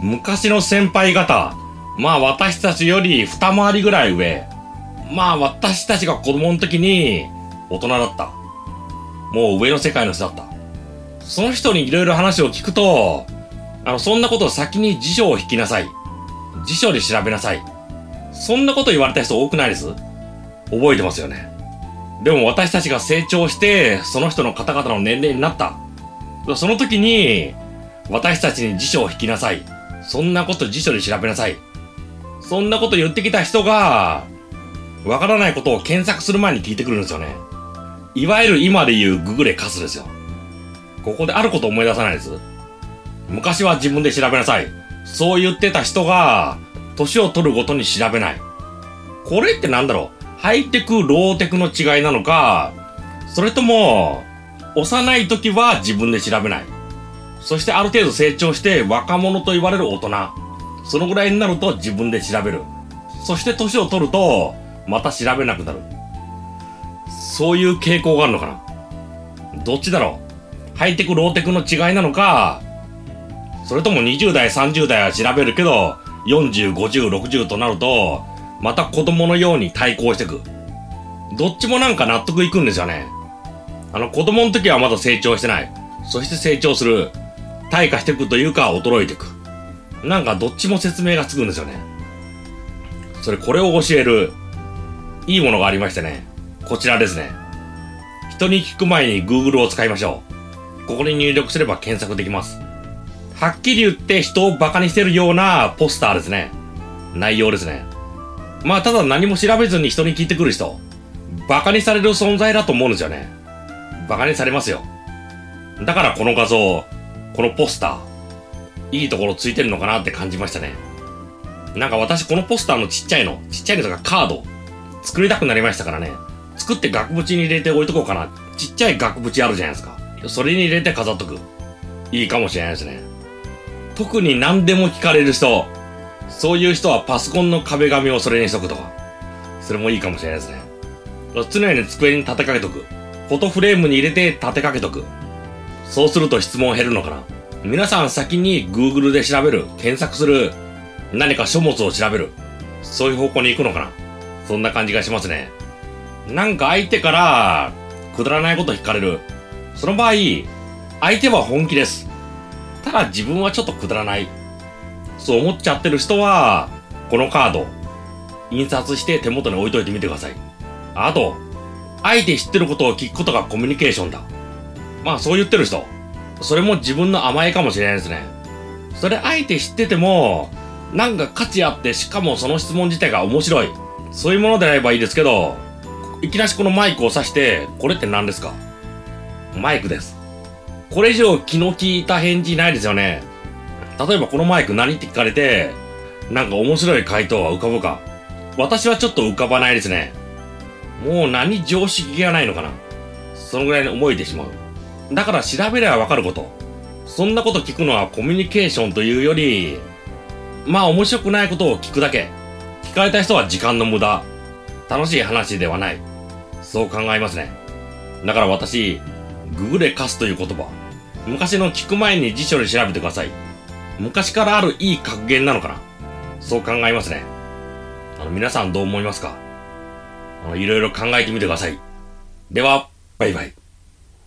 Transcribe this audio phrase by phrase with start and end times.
[0.00, 1.54] 昔の先輩方、
[1.98, 4.46] まあ私たちより二回りぐらい上。
[5.12, 7.26] まあ私たちが子供の時に
[7.70, 8.26] 大人だった。
[9.32, 10.44] もう上の世界の人だった。
[11.20, 13.26] その人にいろいろ話を聞くと、
[13.84, 15.88] あの、そんなことを先に辞書を引きなさい。
[16.66, 17.62] 辞書で調べなさい。
[18.32, 19.92] そんなこと言われた人多くないです？
[20.70, 21.52] 覚えてますよね。
[22.22, 25.74] でも私たちが成長して、その人の方々の年齢になった。
[26.56, 27.54] その時に、
[28.10, 29.62] 私たちに辞書を引きなさい。
[30.08, 31.56] そんなこと辞書で調べなさい。
[32.40, 34.24] そんなこと言ってきた人が、
[35.04, 37.36] わからないことを検索する前に聞いてくるんですよね。
[38.14, 40.06] いわゆる今で言うググレカスですよ。
[41.02, 42.38] ここであること思い出さないです。
[43.28, 44.66] 昔は自分で調べなさい。
[45.04, 46.58] そう言ってた人が、
[46.96, 48.40] 年を取るごとに調べない。
[49.24, 50.24] これってなんだろう？
[50.38, 52.72] ハイテク、ローテクの違いなのか、
[53.26, 54.22] それとも、
[54.76, 56.64] 幼い時は自分で調べない？
[57.44, 60.10] そしてある程度成長して若者と言われる大人。
[60.84, 62.62] そのぐらいになると自分で調べる。
[63.24, 64.54] そして年を取ると、
[64.86, 65.80] また調べなくなる。
[67.08, 70.20] そういう傾向があるのかなどっちだろ
[70.74, 72.60] うハイテク、ローテクの違いなのか、
[73.64, 78.24] それとも20代、30代は調べるけど、40、50、60となると、
[78.60, 80.40] また子供のように対抗していく。
[81.36, 83.06] どっちもなんか納得いくんですよね。
[83.92, 85.72] あの、子供の時はまだ成長してない。
[86.04, 87.10] そして成長する。
[87.74, 89.26] 退化していくというか、衰えていく。
[90.04, 91.74] なんかどっちも説明がつくんですよね。
[93.22, 94.32] それ、これを教える、
[95.26, 96.24] いいものがありましてね。
[96.68, 97.32] こちらですね。
[98.30, 100.22] 人に聞く前に Google を使いましょ
[100.84, 100.86] う。
[100.86, 102.60] ここに入力すれば検索できます。
[103.40, 106.52] はっきり言って人をバカにしてるようなポスターですね。
[107.14, 107.84] 内容ですね。
[108.64, 110.78] まあただ何も調べずに人に聞いてくる人、
[111.48, 113.28] バカにされる存在だと思うんですよね。
[114.08, 114.82] バカにされますよ。
[115.84, 116.84] だからこの画像、
[117.34, 120.74] このポスター、いいところついてるのかなって感じましたね。
[121.74, 124.44] なんか私このポスターのちっちゃいの、ちっちゃいのとかカード、
[125.02, 126.12] 作りたくなりましたからね。
[126.56, 128.28] 作って額縁に入れて置いとこうかな。
[128.56, 129.98] ちっちゃい額縁あるじゃないですか。
[130.28, 131.38] それに入れて飾っとく。
[132.12, 133.00] いいかもしれないですね。
[133.96, 135.66] 特に何でも聞かれる人、
[136.28, 138.92] そういう人はパソコンの壁紙をそれにしとくとか。
[139.60, 140.62] それもいいかもしれないですね。
[141.50, 142.84] 常に机に立てかけとく。
[143.28, 145.04] フォトフレームに入れて立てかけとく。
[145.88, 147.22] そうすると質問減るのかな？
[147.62, 150.52] 皆さん先に Google で調べる、検索する、
[151.12, 152.30] 何か書物を調べる。
[152.82, 153.90] そういう方向に行くのかな？
[154.46, 155.50] そんな感じがしますね。
[156.28, 157.72] なんか相手から、
[158.16, 159.20] くだらないこと聞かれる。
[159.74, 160.12] その場合、
[161.00, 162.08] 相手は本気です。
[162.82, 164.28] ただ自分はちょっとくだらない。
[165.18, 166.68] そう思っちゃってる人は、
[167.08, 167.66] このカード、
[168.50, 170.32] 印刷して手元に置いといてみてください。
[170.94, 171.36] あと、
[172.02, 174.20] 相手知ってることを聞くことがコミュニケーションだ。
[175.04, 175.84] まあそう言ってる人。
[176.40, 178.22] それも自分の甘えかもしれないですね。
[178.94, 180.50] それ相手知ってても、
[180.92, 183.68] なんか価値あって、しかもその質問自体が面白い。
[184.10, 185.56] そういうものであればいいですけど、
[186.22, 188.52] いきなしこのマイクを挿して、これって何ですか？
[189.56, 190.16] マイクです。
[190.90, 193.22] これ以上気の利いた返事ないですよね。
[193.98, 195.72] 例えばこのマイク何って聞かれて、
[196.30, 198.00] なんか面白い回答は浮かぶか。
[198.56, 200.12] 私はちょっと浮かばないですね。
[201.04, 202.70] もう何常識がないのかな。
[203.34, 204.46] そのぐらいに思えてしまう。
[205.12, 206.48] だから調べればわかること。
[207.06, 209.78] そんなこと聞くのはコミュニケーションというより、
[210.66, 212.28] まあ面白くないことを聞くだけ。
[212.82, 214.22] 聞かれた人は時間の無駄。
[214.88, 215.98] 楽しい話ではない。
[216.62, 217.50] そう考えますね。
[218.24, 219.00] だから私、
[219.56, 220.68] ググレカスという言葉。
[221.26, 223.28] 昔の聞く前に辞書で調べてください。
[223.98, 225.76] 昔からあるいい格言なのかな
[226.40, 227.22] そう考えますね。
[228.20, 229.36] あの、皆さんどう思いますか？
[230.46, 231.78] あの、いろいろ考えてみてください。
[232.50, 232.88] では、
[233.18, 233.52] バイバイ。